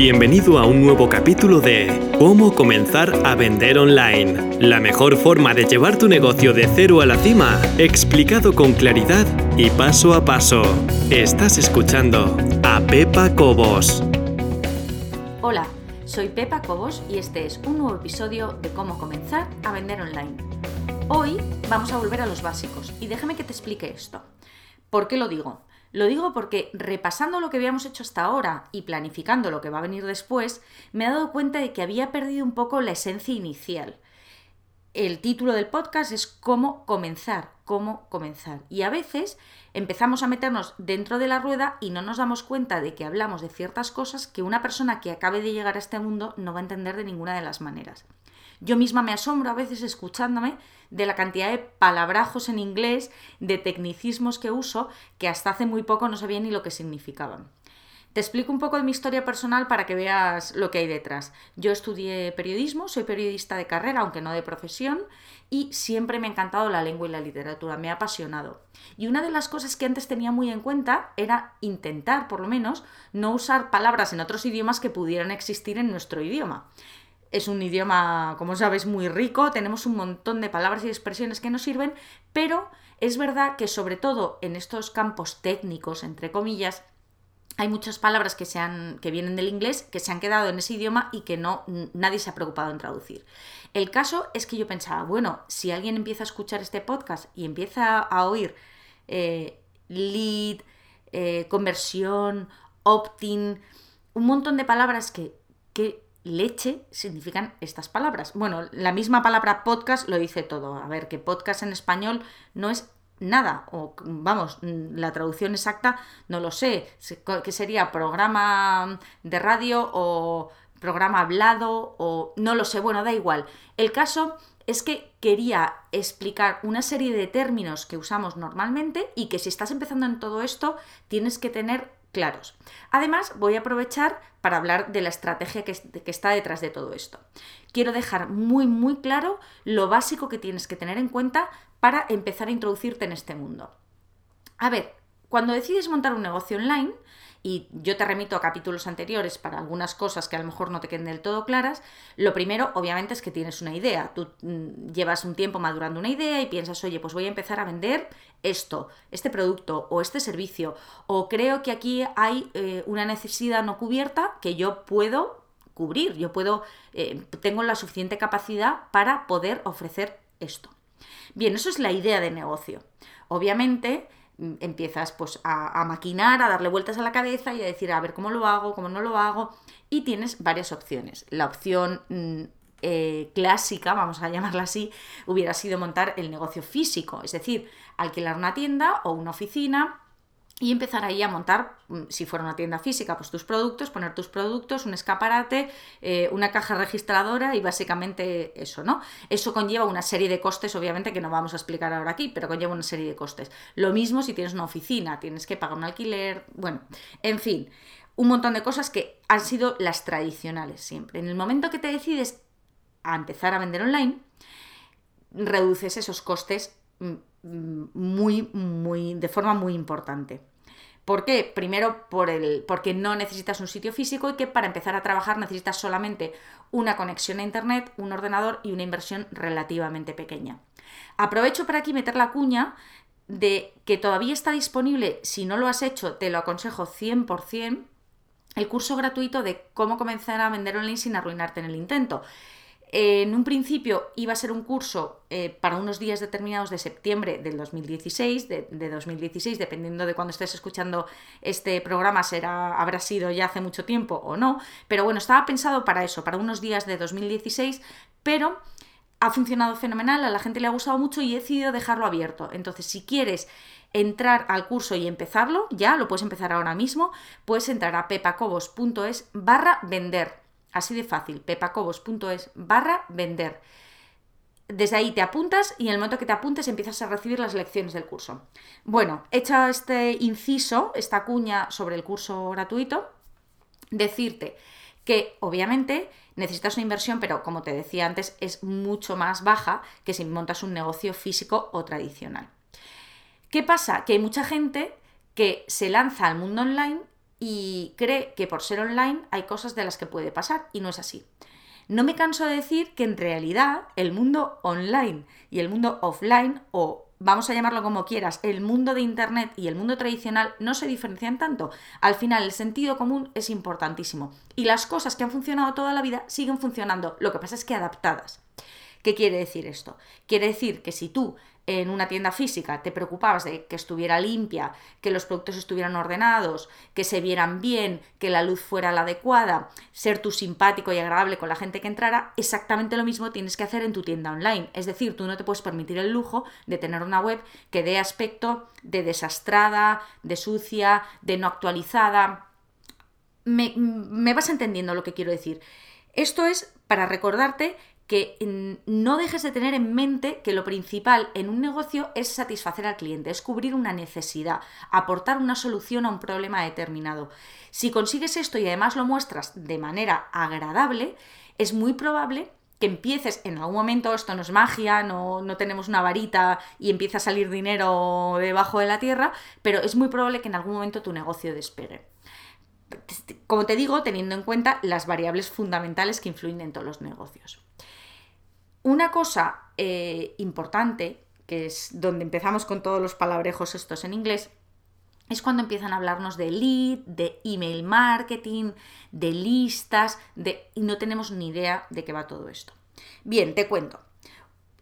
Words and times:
Bienvenido 0.00 0.60
a 0.60 0.64
un 0.64 0.80
nuevo 0.80 1.08
capítulo 1.08 1.60
de 1.60 2.12
Cómo 2.20 2.54
comenzar 2.54 3.26
a 3.26 3.34
vender 3.34 3.78
online. 3.78 4.56
La 4.60 4.78
mejor 4.78 5.16
forma 5.16 5.54
de 5.54 5.64
llevar 5.64 5.98
tu 5.98 6.06
negocio 6.06 6.52
de 6.52 6.68
cero 6.72 7.00
a 7.00 7.06
la 7.06 7.16
cima, 7.16 7.60
explicado 7.78 8.54
con 8.54 8.74
claridad 8.74 9.26
y 9.56 9.70
paso 9.70 10.14
a 10.14 10.24
paso. 10.24 10.62
Estás 11.10 11.58
escuchando 11.58 12.36
a 12.62 12.78
Pepa 12.78 13.34
Cobos. 13.34 14.04
Hola, 15.42 15.66
soy 16.04 16.28
Pepa 16.28 16.62
Cobos 16.62 17.02
y 17.10 17.18
este 17.18 17.44
es 17.44 17.58
un 17.66 17.78
nuevo 17.78 17.96
episodio 17.96 18.56
de 18.62 18.68
Cómo 18.68 19.00
comenzar 19.00 19.48
a 19.64 19.72
vender 19.72 20.00
online. 20.00 20.36
Hoy 21.08 21.38
vamos 21.68 21.90
a 21.90 21.98
volver 21.98 22.20
a 22.20 22.26
los 22.26 22.40
básicos 22.40 22.92
y 23.00 23.08
déjame 23.08 23.34
que 23.34 23.42
te 23.42 23.50
explique 23.50 23.90
esto. 23.90 24.22
¿Por 24.90 25.08
qué 25.08 25.16
lo 25.16 25.26
digo? 25.26 25.62
Lo 25.98 26.06
digo 26.06 26.32
porque 26.32 26.70
repasando 26.74 27.40
lo 27.40 27.50
que 27.50 27.56
habíamos 27.56 27.84
hecho 27.84 28.04
hasta 28.04 28.22
ahora 28.22 28.68
y 28.70 28.82
planificando 28.82 29.50
lo 29.50 29.60
que 29.60 29.68
va 29.68 29.78
a 29.78 29.82
venir 29.82 30.06
después, 30.06 30.62
me 30.92 31.04
he 31.04 31.10
dado 31.10 31.32
cuenta 31.32 31.58
de 31.58 31.72
que 31.72 31.82
había 31.82 32.12
perdido 32.12 32.44
un 32.44 32.52
poco 32.52 32.80
la 32.80 32.92
esencia 32.92 33.34
inicial. 33.34 33.96
El 34.94 35.18
título 35.18 35.54
del 35.54 35.66
podcast 35.66 36.12
es 36.12 36.28
cómo 36.28 36.86
comenzar, 36.86 37.50
cómo 37.64 38.08
comenzar. 38.10 38.60
Y 38.68 38.82
a 38.82 38.90
veces 38.90 39.38
empezamos 39.74 40.22
a 40.22 40.28
meternos 40.28 40.74
dentro 40.78 41.18
de 41.18 41.26
la 41.26 41.40
rueda 41.40 41.78
y 41.80 41.90
no 41.90 42.00
nos 42.00 42.18
damos 42.18 42.44
cuenta 42.44 42.80
de 42.80 42.94
que 42.94 43.04
hablamos 43.04 43.42
de 43.42 43.48
ciertas 43.48 43.90
cosas 43.90 44.28
que 44.28 44.42
una 44.42 44.62
persona 44.62 45.00
que 45.00 45.10
acabe 45.10 45.42
de 45.42 45.52
llegar 45.52 45.74
a 45.74 45.80
este 45.80 45.98
mundo 45.98 46.32
no 46.36 46.52
va 46.52 46.60
a 46.60 46.62
entender 46.62 46.94
de 46.94 47.02
ninguna 47.02 47.34
de 47.34 47.42
las 47.42 47.60
maneras. 47.60 48.04
Yo 48.60 48.76
misma 48.76 49.02
me 49.02 49.12
asombro 49.12 49.50
a 49.50 49.54
veces 49.54 49.82
escuchándome 49.82 50.56
de 50.90 51.06
la 51.06 51.14
cantidad 51.14 51.50
de 51.50 51.58
palabrajos 51.58 52.48
en 52.48 52.58
inglés, 52.58 53.10
de 53.40 53.58
tecnicismos 53.58 54.38
que 54.38 54.50
uso, 54.50 54.88
que 55.18 55.28
hasta 55.28 55.50
hace 55.50 55.66
muy 55.66 55.82
poco 55.82 56.08
no 56.08 56.16
sabía 56.16 56.40
ni 56.40 56.50
lo 56.50 56.62
que 56.62 56.70
significaban. 56.70 57.48
Te 58.12 58.20
explico 58.20 58.50
un 58.50 58.58
poco 58.58 58.76
de 58.76 58.82
mi 58.82 58.90
historia 58.90 59.24
personal 59.24 59.66
para 59.66 59.86
que 59.86 59.94
veas 59.94 60.56
lo 60.56 60.70
que 60.70 60.78
hay 60.78 60.86
detrás. 60.86 61.32
Yo 61.56 61.70
estudié 61.70 62.32
periodismo, 62.32 62.88
soy 62.88 63.04
periodista 63.04 63.56
de 63.56 63.66
carrera, 63.66 64.00
aunque 64.00 64.22
no 64.22 64.32
de 64.32 64.42
profesión, 64.42 65.02
y 65.50 65.72
siempre 65.72 66.18
me 66.18 66.26
ha 66.26 66.30
encantado 66.30 66.68
la 66.70 66.82
lengua 66.82 67.06
y 67.06 67.10
la 67.10 67.20
literatura, 67.20 67.76
me 67.76 67.90
ha 67.90 67.94
apasionado. 67.94 68.62
Y 68.96 69.06
una 69.06 69.22
de 69.22 69.30
las 69.30 69.48
cosas 69.48 69.76
que 69.76 69.86
antes 69.86 70.08
tenía 70.08 70.32
muy 70.32 70.50
en 70.50 70.60
cuenta 70.60 71.12
era 71.16 71.52
intentar, 71.60 72.28
por 72.28 72.40
lo 72.40 72.48
menos, 72.48 72.82
no 73.12 73.30
usar 73.30 73.70
palabras 73.70 74.12
en 74.12 74.20
otros 74.20 74.44
idiomas 74.46 74.80
que 74.80 74.90
pudieran 74.90 75.30
existir 75.30 75.78
en 75.78 75.90
nuestro 75.90 76.22
idioma. 76.22 76.66
Es 77.30 77.48
un 77.48 77.60
idioma, 77.62 78.36
como 78.38 78.56
sabes, 78.56 78.86
muy 78.86 79.08
rico, 79.08 79.50
tenemos 79.50 79.86
un 79.86 79.96
montón 79.96 80.40
de 80.40 80.48
palabras 80.48 80.84
y 80.84 80.88
expresiones 80.88 81.40
que 81.40 81.50
nos 81.50 81.62
sirven, 81.62 81.92
pero 82.32 82.70
es 83.00 83.18
verdad 83.18 83.56
que 83.56 83.68
sobre 83.68 83.96
todo 83.96 84.38
en 84.42 84.56
estos 84.56 84.90
campos 84.90 85.42
técnicos, 85.42 86.04
entre 86.04 86.32
comillas, 86.32 86.84
hay 87.58 87.68
muchas 87.68 87.98
palabras 87.98 88.36
que, 88.36 88.44
se 88.44 88.60
que 89.00 89.10
vienen 89.10 89.34
del 89.34 89.48
inglés 89.48 89.82
que 89.82 89.98
se 89.98 90.12
han 90.12 90.20
quedado 90.20 90.48
en 90.48 90.58
ese 90.58 90.74
idioma 90.74 91.10
y 91.12 91.22
que 91.22 91.36
no, 91.36 91.64
nadie 91.92 92.20
se 92.20 92.30
ha 92.30 92.34
preocupado 92.34 92.70
en 92.70 92.78
traducir. 92.78 93.26
El 93.74 93.90
caso 93.90 94.28
es 94.32 94.46
que 94.46 94.56
yo 94.56 94.68
pensaba, 94.68 95.02
bueno, 95.02 95.40
si 95.48 95.72
alguien 95.72 95.96
empieza 95.96 96.22
a 96.22 96.26
escuchar 96.26 96.60
este 96.60 96.80
podcast 96.80 97.26
y 97.34 97.44
empieza 97.44 97.98
a 97.98 98.26
oír 98.26 98.54
eh, 99.08 99.60
lead, 99.88 100.58
eh, 101.10 101.46
conversión, 101.48 102.48
opt-in, 102.84 103.60
un 104.14 104.24
montón 104.24 104.56
de 104.56 104.64
palabras 104.64 105.10
que, 105.10 105.34
que 105.72 106.07
leche 106.28 106.84
significan 106.90 107.54
estas 107.60 107.88
palabras. 107.88 108.32
Bueno, 108.34 108.68
la 108.72 108.92
misma 108.92 109.22
palabra 109.22 109.64
podcast 109.64 110.08
lo 110.08 110.18
dice 110.18 110.42
todo. 110.42 110.76
A 110.76 110.86
ver, 110.86 111.08
que 111.08 111.18
podcast 111.18 111.62
en 111.62 111.72
español 111.72 112.22
no 112.54 112.70
es 112.70 112.90
nada, 113.20 113.66
o 113.72 113.94
vamos, 114.02 114.58
la 114.62 115.12
traducción 115.12 115.52
exacta 115.52 115.98
no 116.28 116.40
lo 116.40 116.50
sé, 116.50 116.88
que 117.42 117.52
sería 117.52 117.90
programa 117.90 119.00
de 119.22 119.38
radio 119.38 119.90
o 119.92 120.50
programa 120.80 121.20
hablado 121.20 121.96
o 121.98 122.32
no 122.36 122.54
lo 122.54 122.64
sé, 122.64 122.80
bueno, 122.80 123.02
da 123.04 123.12
igual. 123.12 123.46
El 123.76 123.92
caso 123.92 124.36
es 124.66 124.82
que 124.82 125.12
quería 125.20 125.74
explicar 125.92 126.60
una 126.62 126.82
serie 126.82 127.16
de 127.16 127.26
términos 127.26 127.86
que 127.86 127.96
usamos 127.96 128.36
normalmente 128.36 129.10
y 129.16 129.28
que 129.28 129.38
si 129.38 129.48
estás 129.48 129.70
empezando 129.70 130.06
en 130.06 130.20
todo 130.20 130.42
esto 130.42 130.76
tienes 131.08 131.38
que 131.38 131.50
tener 131.50 131.90
Además, 132.90 133.32
voy 133.36 133.56
a 133.56 133.60
aprovechar 133.60 134.20
para 134.40 134.56
hablar 134.56 134.92
de 134.92 135.00
la 135.00 135.08
estrategia 135.08 135.64
que, 135.64 135.72
está 136.06 136.30
detrás 136.30 136.60
de 136.60 136.70
todo 136.70 136.92
esto. 136.92 137.20
Quiero 137.72 137.92
dejar 137.92 138.28
muy, 138.28 138.66
muy 138.66 138.96
claro 138.96 139.38
lo 139.64 139.88
básico 139.88 140.28
que 140.28 140.38
tienes 140.38 140.66
que 140.66 140.76
tener 140.76 140.98
en 140.98 141.08
cuenta 141.08 141.50
para 141.80 142.06
empezar 142.08 142.48
a 142.48 142.52
introducirte 142.52 143.04
en 143.04 143.12
este 143.12 143.34
mundo. 143.34 143.70
A 144.58 144.70
ver, 144.70 144.94
cuando 145.28 145.52
decides 145.52 145.88
montar 145.88 146.14
un 146.14 146.22
negocio 146.22 146.56
online, 146.56 146.92
y 147.42 147.68
yo 147.70 147.96
te 147.96 148.04
remito 148.04 148.36
a 148.36 148.40
capítulos 148.40 148.86
anteriores 148.86 149.38
para 149.38 149.58
algunas 149.58 149.94
cosas 149.94 150.28
que 150.28 150.36
a 150.36 150.38
lo 150.40 150.44
mejor 150.44 150.70
no 150.70 150.80
te 150.80 150.88
queden 150.88 151.06
del 151.06 151.20
todo 151.20 151.44
claras, 151.44 151.82
lo 152.16 152.34
primero 152.34 152.70
obviamente 152.74 153.14
es 153.14 153.22
que 153.22 153.30
tienes 153.30 153.62
una 153.62 153.74
idea. 153.74 154.12
Tú 154.14 154.28
mm, 154.42 154.92
llevas 154.92 155.24
un 155.24 155.34
tiempo 155.34 155.58
madurando 155.58 156.00
una 156.00 156.08
idea 156.08 156.42
y 156.42 156.46
piensas, 156.46 156.82
oye, 156.84 157.00
pues 157.00 157.14
voy 157.14 157.26
a 157.26 157.28
empezar 157.28 157.60
a 157.60 157.64
vender 157.64 158.08
esto, 158.42 158.88
este 159.10 159.30
producto 159.30 159.86
o 159.90 160.00
este 160.00 160.20
servicio, 160.20 160.76
o 161.06 161.28
creo 161.28 161.62
que 161.62 161.70
aquí 161.70 162.04
hay 162.16 162.50
eh, 162.54 162.82
una 162.86 163.04
necesidad 163.04 163.62
no 163.62 163.78
cubierta 163.78 164.34
que 164.40 164.54
yo 164.56 164.84
puedo 164.84 165.44
cubrir, 165.74 166.16
yo 166.16 166.32
puedo, 166.32 166.64
eh, 166.92 167.22
tengo 167.40 167.62
la 167.62 167.76
suficiente 167.76 168.18
capacidad 168.18 168.90
para 168.90 169.26
poder 169.28 169.62
ofrecer 169.64 170.18
esto. 170.40 170.70
Bien, 171.34 171.54
eso 171.54 171.68
es 171.68 171.78
la 171.78 171.92
idea 171.92 172.20
de 172.20 172.32
negocio. 172.32 172.82
Obviamente, 173.28 174.08
empiezas 174.60 175.12
pues 175.12 175.40
a, 175.44 175.84
maquinar, 175.84 176.40
a 176.42 176.48
darle 176.48 176.68
vueltas 176.68 176.98
a 176.98 177.02
la 177.02 177.12
cabeza 177.12 177.52
y 177.54 177.62
a 177.62 177.66
decir, 177.66 177.92
a 177.92 178.00
ver 178.00 178.14
cómo 178.14 178.30
lo 178.30 178.46
hago, 178.46 178.74
cómo 178.74 178.88
no 178.88 179.00
lo 179.00 179.16
hago, 179.18 179.56
y 179.90 180.02
tienes 180.02 180.42
varias 180.42 180.72
opciones. 180.72 181.26
La 181.30 181.46
opción 181.46 182.02
mm, 182.08 182.42
eh, 182.82 183.30
clásica, 183.34 183.94
vamos 183.94 184.22
a 184.22 184.28
llamarla 184.30 184.62
así, 184.62 184.92
hubiera 185.26 185.54
sido 185.54 185.78
montar 185.78 186.14
el 186.16 186.30
negocio 186.30 186.62
físico, 186.62 187.22
es 187.22 187.32
decir, 187.32 187.70
alquilar 187.96 188.36
una 188.36 188.54
tienda 188.54 189.00
o 189.04 189.12
una 189.12 189.30
oficina 189.30 190.00
y 190.60 190.72
empezar 190.72 191.04
ahí 191.04 191.22
a 191.22 191.28
montar, 191.28 191.76
mm, 191.88 192.02
si 192.08 192.26
fuera 192.26 192.44
una 192.44 192.56
tienda 192.56 192.78
física, 192.78 193.16
pues 193.16 193.30
tus 193.30 193.44
productos, 193.44 193.90
poner 193.90 194.14
tus 194.14 194.26
productos, 194.28 194.86
un 194.86 194.94
escaparate, 194.94 195.70
eh, 196.02 196.28
una 196.32 196.50
caja 196.50 196.74
registradora 196.74 197.54
y 197.54 197.60
básicamente 197.60 198.60
eso, 198.60 198.82
¿no? 198.82 199.00
Eso 199.30 199.54
conlleva 199.54 199.84
una 199.84 200.02
serie 200.02 200.28
de 200.28 200.40
costes, 200.40 200.74
obviamente, 200.74 201.12
que 201.12 201.20
no 201.20 201.30
vamos 201.30 201.52
a 201.52 201.56
explicar 201.56 201.92
ahora 201.92 202.10
aquí, 202.10 202.28
pero 202.28 202.48
conlleva 202.48 202.72
una 202.72 202.82
serie 202.82 203.08
de 203.08 203.14
costes. 203.14 203.52
Lo 203.76 203.92
mismo 203.92 204.22
si 204.22 204.32
tienes 204.34 204.52
una 204.54 204.64
oficina, 204.64 205.20
tienes 205.20 205.46
que 205.46 205.56
pagar 205.56 205.78
un 205.78 205.84
alquiler, 205.84 206.44
bueno, 206.54 206.80
en 207.22 207.38
fin, 207.38 207.70
un 208.16 208.26
montón 208.26 208.54
de 208.54 208.64
cosas 208.64 208.90
que 208.90 209.20
han 209.28 209.40
sido 209.40 209.76
las 209.78 210.04
tradicionales 210.04 210.80
siempre. 210.80 211.20
En 211.20 211.28
el 211.28 211.36
momento 211.36 211.70
que 211.70 211.78
te 211.78 211.92
decides 211.92 212.42
a 213.04 213.14
empezar 213.14 213.54
a 213.54 213.58
vender 213.60 213.82
online, 213.82 214.18
reduces 215.30 215.96
esos 215.96 216.20
costes 216.20 216.74
mm, 216.98 217.14
muy, 217.42 218.48
muy, 218.52 219.14
de 219.14 219.28
forma 219.28 219.54
muy 219.54 219.74
importante. 219.74 220.40
¿Por 221.04 221.24
qué? 221.24 221.50
Primero 221.54 222.08
por 222.10 222.28
el, 222.28 222.64
porque 222.68 222.92
no 222.92 223.16
necesitas 223.16 223.60
un 223.60 223.66
sitio 223.66 223.94
físico 223.94 224.28
y 224.28 224.34
que 224.34 224.46
para 224.46 224.66
empezar 224.66 224.94
a 224.94 225.02
trabajar 225.02 225.38
necesitas 225.38 225.78
solamente 225.78 226.34
una 226.70 226.96
conexión 226.96 227.40
a 227.40 227.44
Internet, 227.44 227.92
un 227.96 228.12
ordenador 228.12 228.60
y 228.62 228.72
una 228.72 228.82
inversión 228.82 229.26
relativamente 229.30 230.12
pequeña. 230.12 230.60
Aprovecho 231.16 231.64
para 231.64 231.78
aquí 231.78 231.94
meter 231.94 232.14
la 232.14 232.30
cuña 232.30 232.76
de 233.26 233.72
que 233.86 233.96
todavía 233.96 234.34
está 234.34 234.52
disponible, 234.52 235.20
si 235.22 235.46
no 235.46 235.56
lo 235.56 235.66
has 235.66 235.82
hecho, 235.82 236.16
te 236.16 236.28
lo 236.28 236.38
aconsejo 236.38 236.86
100%, 236.86 237.84
el 238.54 238.68
curso 238.68 238.96
gratuito 238.96 239.42
de 239.42 239.64
cómo 239.72 239.96
comenzar 239.96 240.40
a 240.40 240.50
vender 240.50 240.76
online 240.76 240.96
sin 240.96 241.16
arruinarte 241.16 241.60
en 241.60 241.66
el 241.66 241.76
intento 241.76 242.22
en 242.90 243.34
un 243.34 243.44
principio 243.44 244.10
iba 244.16 244.32
a 244.32 244.36
ser 244.36 244.50
un 244.50 244.62
curso 244.62 245.20
eh, 245.28 245.56
para 245.60 245.76
unos 245.76 245.98
días 245.98 246.20
determinados 246.20 246.70
de 246.70 246.78
septiembre 246.78 247.38
del 247.38 247.56
2016, 247.58 248.48
de, 248.48 248.90
2016, 248.90 249.58
dependiendo 249.58 250.06
de 250.06 250.14
cuando 250.14 250.30
estés 250.30 250.54
escuchando 250.54 251.06
este 251.42 251.80
programa, 251.82 252.22
será, 252.22 252.80
habrá 252.80 252.98
sido 252.98 253.30
ya 253.30 253.46
hace 253.46 253.60
mucho 253.60 253.84
tiempo 253.84 254.16
o 254.16 254.36
no, 254.36 254.60
pero 254.88 255.04
bueno, 255.04 255.18
estaba 255.18 255.44
pensado 255.44 255.84
para 255.84 256.02
eso, 256.02 256.24
para 256.24 256.38
unos 256.38 256.62
días 256.62 256.86
de 256.86 256.96
2016, 256.96 257.82
pero 258.22 258.58
ha 259.20 259.30
funcionado 259.30 259.76
fenomenal, 259.76 260.24
a 260.24 260.30
la 260.30 260.38
gente 260.38 260.60
le 260.60 260.68
ha 260.68 260.70
gustado 260.70 260.96
mucho 260.96 261.20
y 261.20 261.32
he 261.32 261.40
decidido 261.40 261.72
dejarlo 261.72 262.06
abierto. 262.06 262.48
Entonces, 262.52 262.86
si 262.86 263.04
quieres 263.04 263.48
entrar 263.92 264.46
al 264.48 264.66
curso 264.66 264.94
y 264.94 265.06
empezarlo, 265.06 265.66
ya 265.70 265.96
lo 265.96 266.08
puedes 266.08 266.22
empezar 266.22 266.52
ahora 266.52 266.74
mismo, 266.74 267.10
puedes 267.44 267.68
entrar 267.68 267.96
a 267.96 268.08
pepacobos.es 268.08 269.28
barra 269.32 269.80
vender 269.82 270.47
Así 270.72 270.94
de 270.94 271.04
fácil, 271.04 271.40
pepacobos.es 271.40 272.50
barra 272.54 273.04
vender. 273.08 273.60
Desde 274.68 274.96
ahí 274.96 275.12
te 275.12 275.22
apuntas 275.22 275.74
y 275.78 275.86
en 275.86 275.94
el 275.94 275.98
momento 275.98 276.18
que 276.18 276.26
te 276.26 276.32
apuntes 276.32 276.68
empiezas 276.68 277.00
a 277.00 277.06
recibir 277.06 277.38
las 277.40 277.54
lecciones 277.54 277.94
del 277.94 278.04
curso. 278.04 278.42
Bueno, 278.84 279.24
hecho 279.30 279.66
este 279.66 280.12
inciso, 280.20 280.92
esta 280.94 281.24
cuña 281.24 281.70
sobre 281.70 281.94
el 281.94 282.04
curso 282.04 282.50
gratuito, 282.50 283.08
decirte 283.90 284.58
que 285.04 285.38
obviamente 285.40 286.10
necesitas 286.36 286.76
una 286.76 286.82
inversión, 286.82 287.18
pero 287.18 287.42
como 287.42 287.62
te 287.62 287.72
decía 287.72 288.04
antes, 288.04 288.36
es 288.40 288.62
mucho 288.62 289.16
más 289.16 289.42
baja 289.42 289.80
que 290.04 290.12
si 290.12 290.26
montas 290.26 290.62
un 290.62 290.74
negocio 290.74 291.14
físico 291.14 291.70
o 291.72 291.86
tradicional. 291.86 292.50
¿Qué 293.50 293.62
pasa? 293.62 294.04
Que 294.04 294.12
hay 294.12 294.18
mucha 294.18 294.44
gente 294.44 294.94
que 295.34 295.64
se 295.66 295.88
lanza 295.88 296.26
al 296.26 296.36
mundo 296.36 296.60
online 296.60 297.00
y 297.40 297.94
cree 297.96 298.34
que 298.34 298.46
por 298.46 298.62
ser 298.62 298.80
online 298.80 299.20
hay 299.30 299.44
cosas 299.44 299.74
de 299.74 299.84
las 299.84 299.98
que 299.98 300.06
puede 300.06 300.32
pasar 300.32 300.68
y 300.72 300.80
no 300.80 300.88
es 300.88 300.98
así. 300.98 301.24
No 301.88 302.04
me 302.04 302.14
canso 302.14 302.44
de 302.44 302.56
decir 302.56 302.94
que 302.94 303.04
en 303.04 303.16
realidad 303.16 303.88
el 303.96 304.12
mundo 304.12 304.60
online 304.62 305.24
y 305.50 305.60
el 305.60 305.68
mundo 305.68 305.98
offline 306.02 306.60
o 306.70 307.06
vamos 307.18 307.48
a 307.48 307.54
llamarlo 307.54 307.82
como 307.82 308.04
quieras, 308.04 308.40
el 308.42 308.60
mundo 308.60 308.94
de 308.94 309.00
Internet 309.00 309.52
y 309.56 309.68
el 309.68 309.74
mundo 309.74 309.96
tradicional 309.96 310.54
no 310.58 310.74
se 310.74 310.86
diferencian 310.86 311.38
tanto. 311.38 311.70
Al 312.00 312.14
final, 312.14 312.44
el 312.44 312.52
sentido 312.52 312.96
común 312.96 313.30
es 313.34 313.50
importantísimo. 313.50 314.32
Y 314.54 314.64
las 314.64 314.86
cosas 314.86 315.16
que 315.16 315.24
han 315.24 315.30
funcionado 315.30 315.74
toda 315.74 315.94
la 315.94 316.02
vida 316.02 316.24
siguen 316.26 316.58
funcionando. 316.58 317.16
Lo 317.20 317.32
que 317.32 317.38
pasa 317.38 317.54
es 317.54 317.64
que 317.64 317.74
adaptadas. 317.74 318.40
¿Qué 319.02 319.14
quiere 319.14 319.38
decir 319.38 319.66
esto? 319.66 319.96
Quiere 320.26 320.48
decir 320.48 320.82
que 320.82 320.92
si 320.92 321.08
tú 321.08 321.36
en 321.68 321.90
una 321.90 322.08
tienda 322.08 322.32
física 322.32 322.82
te 322.82 322.90
preocupabas 322.90 323.44
de 323.44 323.66
que 323.66 323.76
estuviera 323.76 324.18
limpia, 324.20 324.72
que 325.02 325.10
los 325.10 325.26
productos 325.26 325.58
estuvieran 325.58 325.96
ordenados, 325.96 326.70
que 326.94 327.04
se 327.04 327.20
vieran 327.20 327.60
bien, 327.60 328.00
que 328.18 328.30
la 328.30 328.42
luz 328.42 328.62
fuera 328.62 328.90
la 328.90 329.02
adecuada, 329.02 329.68
ser 329.92 330.18
tú 330.18 330.30
simpático 330.30 330.94
y 330.94 330.98
agradable 330.98 331.36
con 331.36 331.50
la 331.50 331.56
gente 331.56 331.82
que 331.82 331.88
entrara, 331.88 332.32
exactamente 332.38 332.96
lo 332.96 333.04
mismo 333.04 333.32
tienes 333.32 333.58
que 333.58 333.64
hacer 333.64 333.82
en 333.82 333.92
tu 333.92 334.00
tienda 334.00 334.32
online. 334.32 334.70
Es 334.72 334.86
decir, 334.86 335.14
tú 335.14 335.26
no 335.26 335.36
te 335.36 335.44
puedes 335.44 335.60
permitir 335.60 335.98
el 335.98 336.10
lujo 336.10 336.44
de 336.66 336.78
tener 336.78 337.02
una 337.02 337.20
web 337.20 337.38
que 337.68 337.82
dé 337.82 337.98
aspecto 337.98 338.66
de 338.82 339.02
desastrada, 339.02 340.00
de 340.22 340.36
sucia, 340.36 341.02
de 341.20 341.36
no 341.36 341.48
actualizada. 341.48 342.46
Me, 343.44 343.74
me 343.76 344.32
vas 344.32 344.48
entendiendo 344.48 344.94
lo 344.94 345.02
que 345.02 345.12
quiero 345.12 345.30
decir. 345.30 345.60
Esto 346.14 346.46
es 346.46 346.72
para 346.86 347.04
recordarte 347.04 347.76
que 348.08 348.38
no 348.86 349.18
dejes 349.18 349.42
de 349.42 349.52
tener 349.52 349.74
en 349.74 349.94
mente 349.94 350.40
que 350.42 350.54
lo 350.54 350.64
principal 350.64 351.28
en 351.34 351.50
un 351.50 351.60
negocio 351.60 352.10
es 352.14 352.28
satisfacer 352.28 352.86
al 352.86 352.96
cliente, 352.96 353.28
es 353.28 353.42
cubrir 353.42 353.74
una 353.74 353.92
necesidad, 353.92 354.60
aportar 354.90 355.36
una 355.36 355.54
solución 355.54 356.06
a 356.06 356.08
un 356.08 356.18
problema 356.18 356.64
determinado. 356.64 357.28
Si 357.70 357.90
consigues 357.90 358.38
esto 358.38 358.56
y 358.56 358.66
además 358.66 358.96
lo 358.96 359.04
muestras 359.04 359.52
de 359.54 359.76
manera 359.76 360.28
agradable, 360.32 361.16
es 361.58 361.74
muy 361.74 361.92
probable 361.92 362.50
que 362.80 362.86
empieces 362.86 363.42
en 363.44 363.58
algún 363.58 363.74
momento, 363.74 364.14
esto 364.14 364.34
no 364.34 364.40
es 364.40 364.52
magia, 364.52 365.02
no, 365.02 365.42
no, 365.42 365.58
tenemos 365.58 365.88
una 365.88 366.00
varita 366.00 366.60
y 366.78 366.88
empieza 366.88 367.18
a 367.18 367.20
salir 367.20 367.50
dinero 367.50 368.36
debajo 368.38 368.78
de 368.78 368.86
la 368.86 369.00
tierra, 369.00 369.32
pero 369.60 369.80
es 369.80 369.96
muy 369.96 370.08
probable 370.08 370.40
que 370.40 370.48
en 370.48 370.54
algún 370.54 370.74
momento 370.74 371.02
tu 371.02 371.12
negocio 371.12 371.54
despegue. 371.54 372.06
Como 373.46 373.66
te 373.66 373.76
digo, 373.76 374.02
teniendo 374.02 374.34
en 374.34 374.44
cuenta 374.44 374.78
las 374.80 375.06
variables 375.06 375.50
fundamentales 375.50 376.22
que 376.22 376.30
influyen 376.30 376.62
en 376.62 376.72
todos 376.72 376.86
los 376.86 377.02
negocios. 377.02 377.67
Una 378.82 379.10
cosa 379.10 379.62
eh, 379.76 380.34
importante, 380.38 381.24
que 381.46 381.66
es 381.66 381.88
donde 381.92 382.24
empezamos 382.24 382.64
con 382.64 382.82
todos 382.82 383.00
los 383.00 383.14
palabrejos 383.14 383.74
estos 383.74 384.04
en 384.04 384.14
inglés, 384.14 384.50
es 385.28 385.42
cuando 385.42 385.62
empiezan 385.62 385.92
a 385.92 385.96
hablarnos 385.96 386.36
de 386.36 386.50
lead, 386.50 386.98
de 387.06 387.40
email 387.44 387.82
marketing, 387.82 388.72
de 389.12 389.32
listas, 389.32 390.18
de... 390.34 390.70
y 390.74 390.80
no 390.80 390.96
tenemos 390.96 391.30
ni 391.30 391.48
idea 391.48 391.86
de 391.90 392.04
qué 392.04 392.12
va 392.12 392.26
todo 392.26 392.48
esto. 392.48 392.72
Bien, 393.24 393.54
te 393.54 393.68
cuento. 393.68 394.00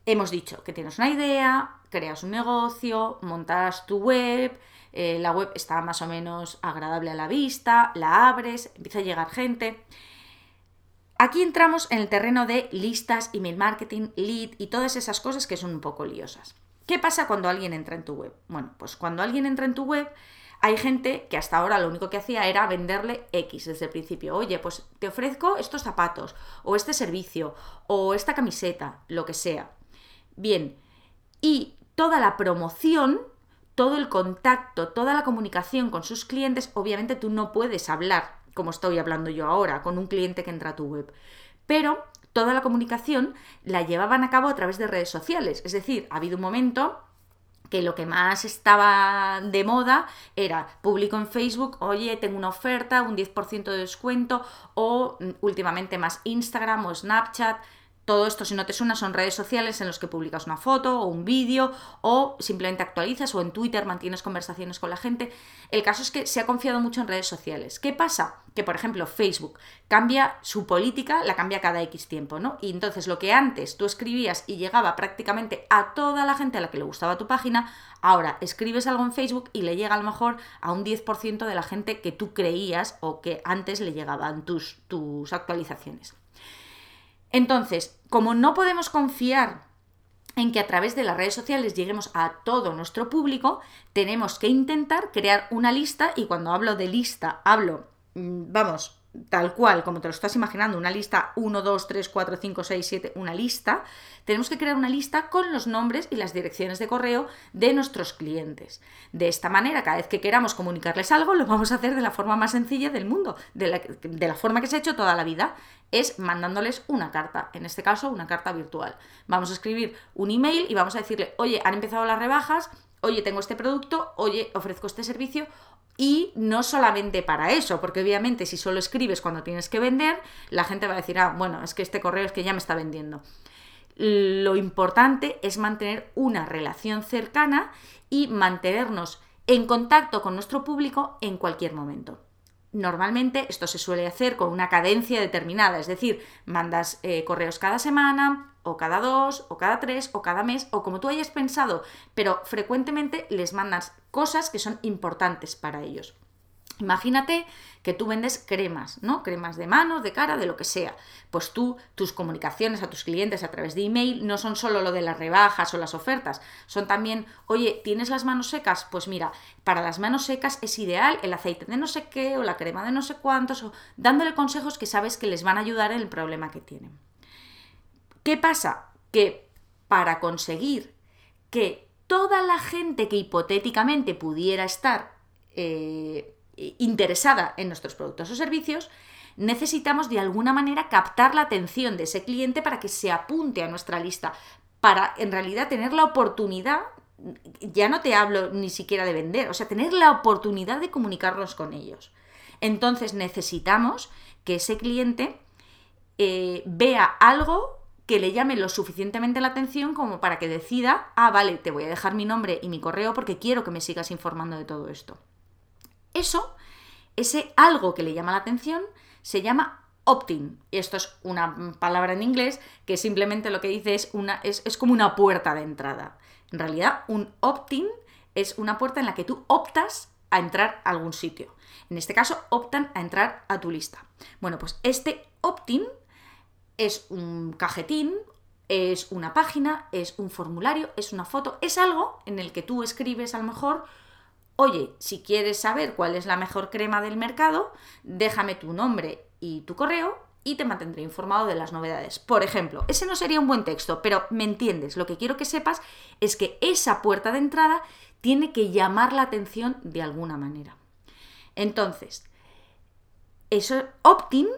Hemos 0.05 0.31
dicho 0.31 0.63
que 0.63 0.73
tienes 0.73 0.99
una 0.99 1.11
idea, 1.11 1.81
creas 1.91 2.23
un 2.23 2.31
negocio, 2.31 3.19
montas 3.23 3.87
tu 3.87 3.99
web, 3.99 4.57
eh, 4.93 5.19
la 5.19 5.33
web 5.33 5.51
está 5.55 5.81
más 5.83 6.01
o 6.01 6.07
menos 6.07 6.59
agradable 6.63 7.11
a 7.11 7.15
la 7.15 7.27
vista, 7.27 7.91
la 7.95 8.29
abres, 8.29 8.71
empieza 8.77 9.01
a 9.01 9.03
llegar 9.03 9.29
gente. 9.29 9.85
Aquí 11.19 11.41
entramos 11.43 11.87
en 11.91 11.99
el 11.99 12.09
terreno 12.09 12.47
de 12.47 12.69
listas, 12.73 13.31
email 13.33 13.57
marketing, 13.57 14.09
lead 14.17 14.51
y 14.59 14.67
todas 14.67 14.97
esas 14.97 15.21
cosas 15.21 15.47
que 15.47 15.57
son 15.57 15.75
un 15.75 15.81
poco 15.81 16.05
liosas. 16.05 16.55
¿Qué 16.87 16.99
pasa 16.99 17.27
cuando 17.27 17.49
alguien 17.49 17.73
entra 17.73 17.97
en 17.97 18.05
tu 18.05 18.15
web? 18.15 18.35
Bueno, 18.49 18.75
pues 18.77 18.97
cuando 18.97 19.23
alguien 19.23 19.47
entra 19.47 19.65
en 19.65 19.75
tu 19.75 19.85
web, 19.85 20.09
hay 20.61 20.77
gente 20.77 21.27
que 21.31 21.39
hasta 21.39 21.57
ahora 21.57 21.79
lo 21.79 21.89
único 21.89 22.11
que 22.11 22.19
hacía 22.19 22.47
era 22.47 22.67
venderle 22.67 23.27
X 23.33 23.65
desde 23.65 23.87
el 23.87 23.91
principio. 23.91 24.37
Oye, 24.37 24.59
pues 24.59 24.87
te 24.99 25.09
ofrezco 25.09 25.57
estos 25.57 25.83
zapatos, 25.83 26.35
o 26.65 26.77
este 26.77 26.93
servicio, 26.93 27.55
o 27.87 28.13
esta 28.13 28.35
camiseta, 28.35 29.01
lo 29.09 29.25
que 29.25 29.35
sea. 29.35 29.71
Bien, 30.37 30.77
y 31.41 31.77
toda 31.95 32.21
la 32.21 32.37
promoción, 32.37 33.23
todo 33.75 33.97
el 33.97 34.11
contacto, 34.11 34.89
toda 34.89 35.15
la 35.15 35.25
comunicación 35.25 35.89
con 35.89 36.05
sus 36.05 36.27
clientes, 36.27 36.71
obviamente 36.75 37.17
tú 37.17 37.31
no 37.31 37.53
puedes 37.53 37.89
hablar 37.89 38.36
como 38.57 38.71
estoy 38.71 38.99
hablando 38.99 39.31
yo 39.31 39.47
ahora, 39.47 39.83
con 39.83 39.99
un 39.99 40.07
cliente 40.07 40.43
que 40.43 40.51
entra 40.51 40.71
a 40.71 40.77
tu 40.77 40.87
web. 40.87 41.13
Pero 41.67 42.05
toda 42.33 42.55
la 42.55 42.63
comunicación 42.63 43.35
la 43.65 43.83
llevaban 43.83 44.25
a 44.25 44.31
cabo 44.31 44.49
a 44.49 44.55
través 44.57 44.79
de 44.79 44.87
redes 44.87 45.11
sociales. 45.11 45.63
Es 45.65 45.73
decir, 45.73 46.09
ha 46.11 46.17
habido 46.17 46.37
un 46.37 46.43
momento 46.43 47.01
que 47.69 47.83
lo 47.83 47.95
que 47.95 48.07
más 48.07 48.45
estaba 48.45 49.41
de 49.41 49.65
moda 49.65 50.07
era 50.37 50.67
público 50.83 51.17
en 51.17 51.27
Facebook, 51.27 51.77
oye, 51.81 52.17
tengo 52.17 52.39
una 52.39 52.49
oferta, 52.49 53.03
un 53.03 53.17
10% 53.17 53.65
de 53.65 53.79
descuento, 53.79 54.45
o 54.75 55.17
mm, 55.21 55.31
últimamente 55.41 55.99
más 55.99 56.21
Instagram 56.25 56.87
o 56.87 56.95
Snapchat, 56.95 57.59
todo 58.07 58.29
esto, 58.29 58.45
si 58.45 58.55
no 58.55 58.67
te 58.67 58.73
suena, 58.73 58.95
son 58.95 59.15
redes 59.15 59.35
sociales 59.35 59.81
en 59.81 59.89
los 59.89 59.99
que 59.99 60.07
publicas 60.07 60.47
una 60.47 60.57
foto 60.57 61.01
o 61.01 61.07
un 61.07 61.25
vídeo 61.25 61.73
o 62.03 62.37
simplemente 62.39 62.85
actualizas 62.85 63.35
o 63.35 63.41
en 63.41 63.51
Twitter 63.51 63.85
mantienes 63.85 64.23
conversaciones 64.23 64.79
con 64.79 64.91
la 64.91 64.97
gente. 64.97 65.33
El 65.73 65.83
caso 65.83 66.03
es 66.03 66.13
que 66.13 66.25
se 66.25 66.39
ha 66.39 66.47
confiado 66.47 66.79
mucho 66.79 67.01
en 67.01 67.09
redes 67.09 67.27
sociales. 67.27 67.81
¿Qué 67.81 67.93
pasa? 67.93 68.37
Que, 68.55 68.63
por 68.63 68.77
ejemplo, 68.77 69.09
Facebook 69.09 69.59
cambia 69.89 70.37
su 70.43 70.67
política, 70.67 71.25
la 71.25 71.35
cambia 71.35 71.61
cada 71.61 71.83
X 71.83 72.07
tiempo, 72.07 72.39
¿no? 72.39 72.59
Y 72.63 72.71
entonces 72.71 73.09
lo 73.09 73.19
que 73.19 73.33
antes 73.33 73.77
tú 73.77 73.87
escribías 73.87 74.45
y 74.47 74.57
llegaba 74.57 74.95
prácticamente 74.95 75.67
a 75.69 75.93
toda 75.95 76.25
la 76.25 76.37
gente 76.37 76.59
a 76.59 76.61
la 76.61 76.71
que 76.71 76.79
le 76.79 76.85
gustaba 76.85 77.19
tu 77.19 77.27
página, 77.27 77.75
ahora 78.03 78.39
escribes 78.41 78.87
algo 78.87 79.03
en 79.03 79.15
Facebook 79.15 79.51
y 79.53 79.63
le 79.63 79.75
llega 79.75 79.97
a 79.97 79.99
lo 79.99 80.05
mejor 80.05 80.37
a 80.61 80.71
un 80.71 80.85
10% 80.85 81.45
de 81.45 81.55
la 81.57 81.65
gente 81.65 82.01
que 82.01 82.13
tú 82.13 82.35
creías 82.35 82.99
o 83.01 83.21
que 83.21 83.43
antes 83.45 83.81
le 83.81 83.93
llegaban 83.93 84.45
tus, 84.45 84.79
tus 84.87 85.33
actualizaciones. 85.33 86.15
Entonces, 87.31 87.99
como 88.09 88.35
no 88.35 88.55
podemos 88.55 88.89
confiar 88.91 89.67
en 90.37 90.53
que 90.53 90.61
a 90.61 90.67
través 90.67 90.95
de 90.95 91.03
las 91.03 91.17
redes 91.17 91.35
sociales 91.35 91.75
lleguemos 91.75 92.11
a 92.15 92.41
todo 92.45 92.75
nuestro 92.75 93.09
público, 93.09 93.61
tenemos 93.93 94.39
que 94.39 94.49
intentar 94.49 95.11
crear 95.13 95.47
una 95.51 95.73
lista 95.73 96.13
y 96.15 96.27
cuando 96.27 96.53
hablo 96.53 96.77
de 96.77 96.89
lista, 96.89 97.41
hablo, 97.45 97.89
mm, 98.15 98.53
vamos, 98.53 99.01
tal 99.29 99.55
cual, 99.55 99.85
como 99.85 100.01
te 100.01 100.09
lo 100.09 100.15
estás 100.15 100.37
imaginando, 100.37 100.79
una 100.79 100.91
lista 100.91 101.33
1, 101.37 101.63
2, 101.63 101.87
3, 101.87 102.09
4, 102.09 102.37
5, 102.37 102.65
6, 102.65 102.87
7, 102.87 103.13
una 103.17 103.35
lista, 103.35 103.85
tenemos 104.25 104.49
que 104.49 104.59
crear 104.59 104.77
una 104.77 104.89
lista 104.89 105.29
con 105.29 105.53
los 105.53 105.67
nombres 105.67 106.09
y 106.11 106.17
las 106.17 106.33
direcciones 106.33 106.79
de 106.79 106.89
correo 106.89 107.27
de 107.53 107.73
nuestros 107.73 108.13
clientes. 108.13 108.81
De 109.13 109.29
esta 109.29 109.49
manera, 109.49 109.83
cada 109.83 109.99
vez 109.99 110.09
que 110.09 110.21
queramos 110.21 110.55
comunicarles 110.55 111.13
algo, 111.13 111.35
lo 111.35 111.47
vamos 111.47 111.73
a 111.73 111.77
hacer 111.77 111.95
de 111.95 112.03
la 112.03 112.11
forma 112.11 112.37
más 112.37 112.53
sencilla 112.53 112.91
del 112.91 113.05
mundo, 113.05 113.37
de 113.55 113.67
la, 113.69 113.79
de 113.79 114.29
la 114.29 114.35
forma 114.35 114.61
que 114.61 114.67
se 114.67 114.77
ha 114.77 114.81
hecho 114.81 114.97
toda 114.97 115.15
la 115.15 115.25
vida, 115.25 115.55
es 115.93 116.19
mandándoles 116.19 116.83
una 116.89 117.11
carta, 117.11 117.51
en 117.53 117.65
este 117.65 117.83
caso 117.83 118.09
una 118.09 118.27
carta 118.27 118.53
virtual. 118.53 118.97
Vamos 119.27 119.51
a 119.51 119.55
escribir 119.55 119.97
un 120.15 120.31
email 120.31 120.67
y 120.69 120.75
vamos 120.75 120.97
a 120.97 120.99
decirle, 120.99 121.35
oye, 121.39 121.61
han 121.65 121.75
empezado 121.75 122.05
las 122.05 122.19
rebajas, 122.19 122.71
oye, 123.01 123.23
tengo 123.23 123.41
este 123.41 123.57
producto, 123.57 124.13
oye, 124.17 124.51
ofrezco 124.55 124.87
este 124.87 125.05
servicio, 125.05 125.47
y 125.97 126.33
no 126.35 126.63
solamente 126.63 127.23
para 127.23 127.53
eso, 127.53 127.81
porque 127.81 128.03
obviamente 128.03 128.47
si 128.47 128.57
solo 128.57 128.79
escribes 128.79 129.21
cuando 129.21 129.43
tienes 129.43 129.69
que 129.69 129.81
vender, 129.81 130.21
la 130.51 130.65
gente 130.65 130.87
va 130.87 130.95
a 130.95 130.99
decir, 130.99 131.19
ah, 131.19 131.35
bueno, 131.37 131.63
es 131.63 131.75
que 131.75 131.83
este 131.83 132.01
correo 132.01 132.25
es 132.25 132.33
que 132.33 132.45
ya 132.45 132.53
me 132.53 132.59
está 132.59 132.75
vendiendo. 132.75 133.23
Lo 133.97 134.57
importante 134.57 135.39
es 135.43 135.57
mantener 135.57 136.11
una 136.15 136.45
relación 136.45 137.03
cercana 137.03 137.73
y 138.11 138.29
mantenernos 138.29 139.23
en 139.47 139.67
contacto 139.67 140.21
con 140.23 140.35
nuestro 140.35 140.65
público 140.65 141.17
en 141.21 141.39
cualquier 141.39 141.73
momento. 141.73 142.21
Normalmente 142.73 143.47
esto 143.49 143.67
se 143.67 143.79
suele 143.79 144.07
hacer 144.07 144.37
con 144.37 144.51
una 144.51 144.69
cadencia 144.69 145.19
determinada, 145.21 145.79
es 145.79 145.87
decir, 145.87 146.23
mandas 146.45 147.01
eh, 147.03 147.25
correos 147.25 147.59
cada 147.59 147.79
semana, 147.79 148.55
o 148.67 148.77
cada 148.77 149.01
dos, 149.01 149.47
o 149.49 149.57
cada 149.57 149.81
tres, 149.81 150.11
o 150.13 150.23
cada 150.23 150.43
mes, 150.43 150.69
o 150.71 150.83
como 150.83 151.01
tú 151.01 151.09
hayas 151.09 151.31
pensado, 151.31 151.83
pero 152.15 152.41
frecuentemente 152.45 153.27
les 153.31 153.53
mandas 153.53 153.93
cosas 154.11 154.51
que 154.51 154.59
son 154.59 154.79
importantes 154.83 155.57
para 155.57 155.83
ellos. 155.83 156.15
Imagínate 156.79 157.47
que 157.83 157.95
tú 157.95 158.07
vendes 158.07 158.45
cremas, 158.47 159.03
¿no? 159.03 159.23
Cremas 159.23 159.57
de 159.57 159.67
manos, 159.67 160.03
de 160.03 160.13
cara, 160.13 160.37
de 160.37 160.45
lo 160.45 160.57
que 160.57 160.65
sea. 160.65 160.95
Pues 161.31 161.53
tú, 161.53 161.79
tus 161.95 162.13
comunicaciones 162.13 162.83
a 162.83 162.91
tus 162.91 163.05
clientes 163.05 163.43
a 163.43 163.51
través 163.51 163.75
de 163.75 163.85
email 163.85 164.27
no 164.27 164.37
son 164.37 164.57
solo 164.57 164.83
lo 164.83 164.93
de 164.93 165.01
las 165.01 165.19
rebajas 165.19 165.73
o 165.73 165.79
las 165.79 165.95
ofertas, 165.95 166.43
son 166.67 166.87
también, 166.87 167.25
oye, 167.47 167.81
¿tienes 167.83 168.11
las 168.11 168.25
manos 168.25 168.51
secas? 168.51 168.87
Pues 168.91 169.09
mira, 169.09 169.33
para 169.65 169.81
las 169.81 169.99
manos 169.99 170.27
secas 170.27 170.59
es 170.61 170.79
ideal 170.79 171.19
el 171.23 171.33
aceite 171.33 171.65
de 171.65 171.79
no 171.79 171.87
sé 171.87 172.09
qué 172.11 172.37
o 172.37 172.43
la 172.43 172.59
crema 172.59 172.85
de 172.85 172.93
no 172.93 173.01
sé 173.01 173.15
cuántos, 173.15 173.63
o 173.63 173.73
dándole 173.97 174.35
consejos 174.35 174.77
que 174.77 174.87
sabes 174.87 175.17
que 175.17 175.29
les 175.29 175.45
van 175.45 175.57
a 175.57 175.63
ayudar 175.63 175.93
en 175.93 176.01
el 176.01 176.09
problema 176.09 176.51
que 176.51 176.61
tienen. 176.61 177.06
¿Qué 178.27 178.37
pasa? 178.37 178.89
Que 179.13 179.49
para 179.87 180.19
conseguir 180.19 180.93
que 181.49 181.89
toda 182.09 182.43
la 182.43 182.59
gente 182.59 183.07
que 183.07 183.15
hipotéticamente 183.15 184.17
pudiera 184.17 184.65
estar 184.65 185.17
eh, 185.55 186.35
interesada 186.57 187.55
en 187.57 187.69
nuestros 187.69 187.95
productos 187.95 188.29
o 188.33 188.35
servicios, 188.35 188.91
necesitamos 189.37 190.09
de 190.09 190.19
alguna 190.19 190.53
manera 190.53 190.89
captar 190.89 191.37
la 191.37 191.43
atención 191.43 191.97
de 191.97 192.03
ese 192.03 192.25
cliente 192.25 192.63
para 192.63 192.81
que 192.81 192.89
se 192.89 193.13
apunte 193.13 193.63
a 193.63 193.69
nuestra 193.69 194.01
lista, 194.01 194.33
para 194.81 195.15
en 195.19 195.31
realidad 195.31 195.69
tener 195.69 195.93
la 195.93 196.03
oportunidad, 196.03 196.81
ya 197.61 197.89
no 197.89 198.01
te 198.01 198.17
hablo 198.17 198.51
ni 198.51 198.71
siquiera 198.71 199.05
de 199.05 199.13
vender, 199.13 199.51
o 199.51 199.55
sea, 199.55 199.69
tener 199.69 199.93
la 199.93 200.11
oportunidad 200.11 200.81
de 200.81 200.91
comunicarnos 200.91 201.55
con 201.55 201.73
ellos. 201.73 202.11
Entonces 202.61 203.15
necesitamos 203.15 204.11
que 204.43 204.57
ese 204.57 204.79
cliente 204.79 205.39
eh, 206.19 206.65
vea 206.67 207.05
algo 207.05 207.76
que 208.07 208.21
le 208.21 208.33
llame 208.33 208.57
lo 208.57 208.69
suficientemente 208.69 209.41
la 209.41 209.49
atención 209.49 209.93
como 209.93 210.21
para 210.21 210.39
que 210.39 210.49
decida, 210.49 211.13
ah, 211.17 211.31
vale, 211.31 211.59
te 211.59 211.73
voy 211.73 211.85
a 211.85 211.89
dejar 211.89 212.15
mi 212.15 212.25
nombre 212.25 212.61
y 212.63 212.69
mi 212.69 212.81
correo 212.81 213.15
porque 213.15 213.39
quiero 213.39 213.65
que 213.65 213.73
me 213.73 213.81
sigas 213.81 214.11
informando 214.11 214.57
de 214.57 214.65
todo 214.65 214.89
esto. 214.89 215.19
Eso, 216.15 216.55
ese 217.17 217.53
algo 217.57 217.95
que 217.95 218.05
le 218.05 218.15
llama 218.15 218.33
la 218.33 218.39
atención, 218.39 218.83
se 219.23 219.43
llama 219.43 219.85
opt-in. 220.05 220.61
Esto 220.71 220.97
es 220.97 221.17
una 221.23 221.75
palabra 221.81 222.13
en 222.13 222.23
inglés 222.23 222.61
que 222.85 222.97
simplemente 222.97 223.51
lo 223.51 223.61
que 223.61 223.69
dice 223.69 223.95
es, 223.95 224.09
una, 224.13 224.41
es, 224.45 224.63
es 224.65 224.77
como 224.77 224.93
una 224.93 225.17
puerta 225.17 225.55
de 225.55 225.63
entrada. 225.63 226.17
En 226.53 226.61
realidad, 226.61 227.05
un 227.09 227.35
opt-in 227.41 227.89
es 228.37 228.57
una 228.57 228.79
puerta 228.79 229.01
en 229.01 229.07
la 229.07 229.15
que 229.15 229.25
tú 229.25 229.45
optas 229.49 230.11
a 230.31 230.39
entrar 230.39 230.81
a 230.85 230.91
algún 230.91 231.13
sitio. 231.13 231.55
En 231.91 231.99
este 231.99 232.15
caso, 232.15 232.39
optan 232.51 232.91
a 232.95 233.01
entrar 233.01 233.45
a 233.49 233.61
tu 233.61 233.71
lista. 233.71 234.05
Bueno, 234.41 234.59
pues 234.59 234.79
este 234.85 235.25
opt-in 235.41 235.87
es 236.79 237.07
un 237.09 237.53
cajetín, 237.53 238.15
es 238.69 239.11
una 239.11 239.33
página, 239.35 239.89
es 239.93 240.15
un 240.19 240.31
formulario, 240.31 240.91
es 240.97 241.13
una 241.13 241.25
foto, 241.25 241.59
es 241.61 241.79
algo 241.79 242.19
en 242.27 242.39
el 242.39 242.53
que 242.53 242.63
tú 242.63 242.83
escribes 242.83 243.35
a 243.35 243.39
lo 243.39 243.45
mejor, 243.45 243.85
oye, 244.57 244.93
si 244.99 245.23
quieres 245.23 245.61
saber 245.61 245.95
cuál 245.95 246.17
es 246.17 246.27
la 246.27 246.37
mejor 246.37 246.71
crema 246.71 247.01
del 247.01 247.17
mercado, 247.17 247.73
déjame 248.03 248.55
tu 248.55 248.73
nombre 248.73 249.25
y 249.41 249.61
tu 249.63 249.77
correo 249.77 250.19
y 250.43 250.55
te 250.55 250.65
mantendré 250.65 251.03
informado 251.03 251.47
de 251.47 251.57
las 251.57 251.73
novedades. 251.73 252.19
Por 252.19 252.43
ejemplo, 252.43 252.85
ese 252.89 253.07
no 253.07 253.17
sería 253.17 253.41
un 253.41 253.49
buen 253.49 253.65
texto, 253.65 254.01
pero 254.01 254.25
me 254.31 254.45
entiendes, 254.45 254.97
lo 254.97 255.07
que 255.07 255.17
quiero 255.17 255.37
que 255.37 255.45
sepas 255.45 255.83
es 256.21 256.37
que 256.37 256.59
esa 256.61 257.03
puerta 257.03 257.33
de 257.33 257.39
entrada 257.39 257.83
tiene 258.21 258.53
que 258.53 258.71
llamar 258.71 259.13
la 259.13 259.23
atención 259.23 259.77
de 259.83 260.03
alguna 260.03 260.37
manera. 260.37 260.77
Entonces, 261.57 262.25
eso 263.51 263.85
opt-in 264.03 264.49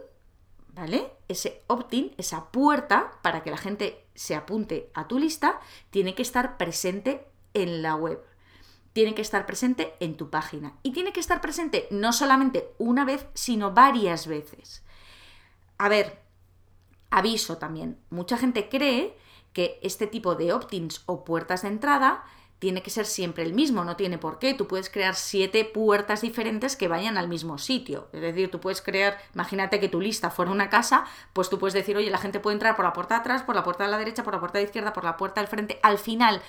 ¿vale? 0.79 1.11
Ese 1.27 1.63
opt-in, 1.67 2.13
esa 2.17 2.51
puerta 2.51 3.11
para 3.21 3.43
que 3.43 3.51
la 3.51 3.57
gente 3.57 4.07
se 4.15 4.33
apunte 4.33 4.89
a 4.93 5.07
tu 5.07 5.19
lista, 5.19 5.59
tiene 5.89 6.15
que 6.15 6.21
estar 6.21 6.57
presente 6.57 7.27
en 7.53 7.81
la 7.81 7.95
web. 7.95 8.23
Tiene 8.93 9.13
que 9.13 9.21
estar 9.21 9.45
presente 9.45 9.95
en 9.99 10.15
tu 10.15 10.29
página. 10.29 10.77
Y 10.81 10.91
tiene 10.91 11.11
que 11.11 11.19
estar 11.19 11.41
presente 11.41 11.87
no 11.91 12.13
solamente 12.13 12.73
una 12.77 13.03
vez, 13.03 13.27
sino 13.33 13.73
varias 13.73 14.25
veces. 14.25 14.83
A 15.77 15.89
ver, 15.89 16.21
aviso 17.09 17.57
también. 17.57 17.99
Mucha 18.09 18.37
gente 18.37 18.69
cree 18.69 19.17
que 19.51 19.79
este 19.83 20.07
tipo 20.07 20.35
de 20.35 20.53
opt-ins 20.53 21.03
o 21.07 21.25
puertas 21.25 21.63
de 21.63 21.69
entrada 21.69 22.23
tiene 22.59 22.83
que 22.83 22.89
ser 22.89 23.05
siempre 23.05 23.43
el 23.43 23.53
mismo, 23.53 23.85
no 23.85 23.95
tiene 23.95 24.17
por 24.17 24.37
qué. 24.37 24.53
Tú 24.53 24.67
puedes 24.67 24.89
crear 24.89 25.15
siete 25.15 25.63
puertas 25.63 26.21
diferentes 26.21 26.75
que 26.75 26.89
vayan 26.89 27.17
al 27.17 27.29
mismo 27.29 27.57
sitio. 27.57 28.09
Es 28.11 28.21
decir, 28.21 28.51
tú 28.51 28.59
puedes 28.59 28.81
crear, 28.81 29.17
imagínate 29.33 29.79
que 29.79 29.87
tu 29.87 30.01
lista 30.01 30.29
fuera 30.29 30.51
una 30.51 30.69
casa, 30.69 31.05
pues 31.31 31.49
tú 31.49 31.57
puedes 31.57 31.73
decir, 31.73 31.95
oye, 31.95 32.11
la 32.11 32.17
gente 32.17 32.41
puede 32.41 32.55
entrar 32.55 32.75
por 32.75 32.83
la 32.83 32.91
puerta 32.91 33.15
de 33.15 33.21
atrás, 33.21 33.43
por 33.43 33.55
la 33.55 33.63
puerta 33.63 33.85
de 33.85 33.91
la 33.91 33.97
derecha, 33.97 34.23
por 34.23 34.33
la 34.33 34.41
puerta 34.41 34.59
de 34.59 34.65
izquierda, 34.65 34.91
por 34.91 35.05
la 35.05 35.15
puerta 35.15 35.39
del 35.39 35.47
frente. 35.47 35.79
Al 35.83 35.97
final, 35.97 36.41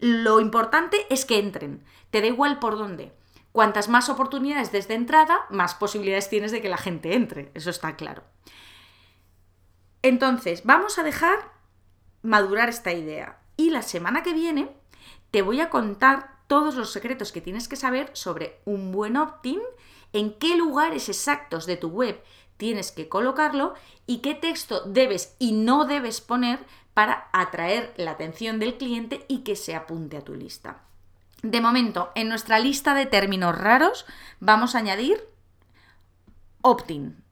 lo 0.00 0.40
importante 0.40 1.06
es 1.10 1.24
que 1.24 1.38
entren. 1.38 1.84
Te 2.10 2.20
da 2.20 2.26
igual 2.26 2.58
por 2.58 2.76
dónde. 2.76 3.12
Cuantas 3.52 3.88
más 3.88 4.08
oportunidades 4.08 4.72
desde 4.72 4.94
entrada, 4.94 5.46
más 5.48 5.74
posibilidades 5.74 6.28
tienes 6.28 6.50
de 6.50 6.60
que 6.60 6.68
la 6.68 6.76
gente 6.76 7.14
entre. 7.14 7.52
Eso 7.54 7.70
está 7.70 7.94
claro. 7.94 8.24
Entonces, 10.02 10.62
vamos 10.64 10.98
a 10.98 11.04
dejar 11.04 11.52
madurar 12.22 12.68
esta 12.68 12.92
idea. 12.92 13.38
Y 13.56 13.70
la 13.70 13.82
semana 13.82 14.24
que 14.24 14.32
viene 14.32 14.81
te 15.32 15.42
voy 15.42 15.60
a 15.60 15.70
contar 15.70 16.36
todos 16.46 16.76
los 16.76 16.92
secretos 16.92 17.32
que 17.32 17.40
tienes 17.40 17.66
que 17.66 17.76
saber 17.76 18.10
sobre 18.12 18.60
un 18.66 18.92
buen 18.92 19.16
opt-in, 19.16 19.60
en 20.12 20.34
qué 20.38 20.56
lugares 20.56 21.08
exactos 21.08 21.64
de 21.66 21.78
tu 21.78 21.88
web 21.88 22.22
tienes 22.58 22.92
que 22.92 23.08
colocarlo 23.08 23.74
y 24.06 24.18
qué 24.18 24.34
texto 24.34 24.82
debes 24.84 25.34
y 25.38 25.52
no 25.52 25.86
debes 25.86 26.20
poner 26.20 26.60
para 26.92 27.30
atraer 27.32 27.94
la 27.96 28.12
atención 28.12 28.58
del 28.58 28.76
cliente 28.76 29.24
y 29.26 29.38
que 29.38 29.56
se 29.56 29.74
apunte 29.74 30.18
a 30.18 30.20
tu 30.22 30.34
lista. 30.34 30.82
De 31.42 31.62
momento, 31.62 32.12
en 32.14 32.28
nuestra 32.28 32.58
lista 32.58 32.94
de 32.94 33.06
términos 33.06 33.56
raros 33.56 34.04
vamos 34.38 34.74
a 34.74 34.78
añadir 34.78 35.26
opt-in, 36.60 37.24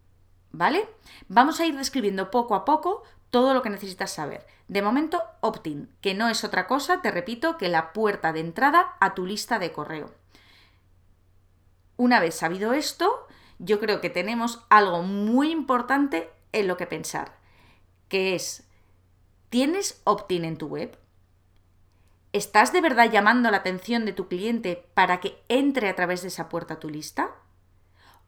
¿vale? 0.52 0.88
Vamos 1.28 1.60
a 1.60 1.66
ir 1.66 1.76
describiendo 1.76 2.30
poco 2.30 2.54
a 2.54 2.64
poco 2.64 3.02
todo 3.30 3.54
lo 3.54 3.62
que 3.62 3.70
necesitas 3.70 4.12
saber. 4.12 4.46
De 4.68 4.82
momento, 4.82 5.22
opt-in, 5.40 5.88
que 6.00 6.14
no 6.14 6.28
es 6.28 6.44
otra 6.44 6.66
cosa, 6.66 7.00
te 7.02 7.10
repito, 7.10 7.58
que 7.58 7.68
la 7.68 7.92
puerta 7.92 8.32
de 8.32 8.40
entrada 8.40 8.96
a 9.00 9.14
tu 9.14 9.26
lista 9.26 9.58
de 9.58 9.72
correo. 9.72 10.10
Una 11.96 12.20
vez 12.20 12.34
sabido 12.34 12.72
esto, 12.72 13.26
yo 13.58 13.78
creo 13.78 14.00
que 14.00 14.10
tenemos 14.10 14.64
algo 14.68 15.02
muy 15.02 15.50
importante 15.50 16.30
en 16.52 16.66
lo 16.66 16.76
que 16.76 16.86
pensar, 16.86 17.36
que 18.08 18.34
es, 18.34 18.64
¿tienes 19.50 20.00
opt-in 20.04 20.44
en 20.44 20.56
tu 20.56 20.66
web? 20.66 20.96
¿Estás 22.32 22.72
de 22.72 22.80
verdad 22.80 23.10
llamando 23.10 23.50
la 23.50 23.58
atención 23.58 24.04
de 24.04 24.12
tu 24.12 24.28
cliente 24.28 24.88
para 24.94 25.20
que 25.20 25.42
entre 25.48 25.88
a 25.88 25.96
través 25.96 26.22
de 26.22 26.28
esa 26.28 26.48
puerta 26.48 26.74
a 26.74 26.80
tu 26.80 26.88
lista? 26.88 27.34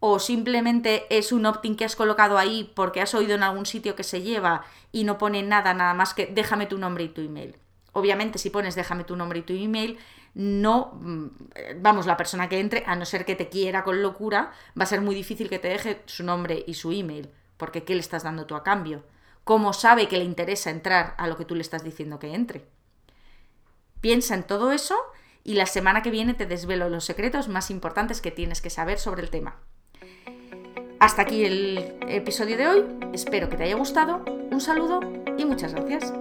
O 0.05 0.19
simplemente 0.19 1.07
es 1.17 1.31
un 1.31 1.47
opt-in 1.47 1.77
que 1.77 1.85
has 1.85 1.95
colocado 1.95 2.37
ahí 2.37 2.73
porque 2.75 3.01
has 3.01 3.15
oído 3.15 3.37
en 3.37 3.45
algún 3.45 3.67
sitio 3.67 3.95
que 3.95 4.03
se 4.03 4.21
lleva 4.21 4.65
y 4.91 5.05
no 5.05 5.17
pone 5.17 5.45
nada, 5.45 5.75
nada 5.75 5.95
más 5.95 6.13
que 6.13 6.27
déjame 6.27 6.67
tu 6.67 6.77
nombre 6.77 7.05
y 7.05 7.09
tu 7.09 7.21
email. 7.21 7.57
Obviamente, 7.93 8.41
si 8.41 8.51
pones 8.51 8.75
déjame 8.75 9.05
tu 9.05 9.15
nombre 9.15 9.39
y 9.39 9.43
tu 9.43 9.53
email, 9.53 10.01
no, 10.35 10.99
mm, 11.01 11.27
vamos, 11.77 12.07
la 12.07 12.17
persona 12.17 12.49
que 12.49 12.59
entre, 12.59 12.83
a 12.85 12.97
no 12.97 13.05
ser 13.05 13.25
que 13.25 13.37
te 13.37 13.49
quiera 13.49 13.85
con 13.85 14.03
locura, 14.03 14.51
va 14.77 14.83
a 14.83 14.87
ser 14.87 15.03
muy 15.03 15.15
difícil 15.15 15.49
que 15.49 15.61
te 15.61 15.69
deje 15.69 16.03
su 16.07 16.25
nombre 16.25 16.65
y 16.67 16.75
su 16.75 16.91
email, 16.91 17.31
porque 17.57 17.85
¿qué 17.85 17.95
le 17.95 18.01
estás 18.01 18.25
dando 18.25 18.45
tú 18.45 18.57
a 18.57 18.65
cambio? 18.65 19.05
¿Cómo 19.45 19.73
sabe 19.73 20.09
que 20.09 20.19
le 20.19 20.25
interesa 20.25 20.71
entrar 20.71 21.15
a 21.17 21.29
lo 21.29 21.37
que 21.37 21.45
tú 21.45 21.55
le 21.55 21.63
estás 21.63 21.85
diciendo 21.85 22.19
que 22.19 22.35
entre? 22.35 22.67
Piensa 24.01 24.35
en 24.35 24.43
todo 24.43 24.73
eso 24.73 24.97
y 25.45 25.55
la 25.55 25.67
semana 25.67 26.03
que 26.03 26.11
viene 26.11 26.35
te 26.35 26.47
desvelo 26.47 26.89
los 26.89 27.05
secretos 27.05 27.47
más 27.47 27.71
importantes 27.71 28.21
que 28.21 28.33
tienes 28.33 28.61
que 28.61 28.69
saber 28.69 28.99
sobre 28.99 29.23
el 29.23 29.31
tema. 29.31 29.61
Hasta 31.01 31.23
aquí 31.23 31.45
el 31.45 31.97
episodio 32.09 32.57
de 32.57 32.69
hoy, 32.69 32.85
espero 33.13 33.49
que 33.49 33.57
te 33.57 33.65
haya 33.65 33.75
gustado, 33.75 34.25
un 34.51 34.61
saludo 34.61 35.01
y 35.37 35.45
muchas 35.45 35.75
gracias. 35.75 36.13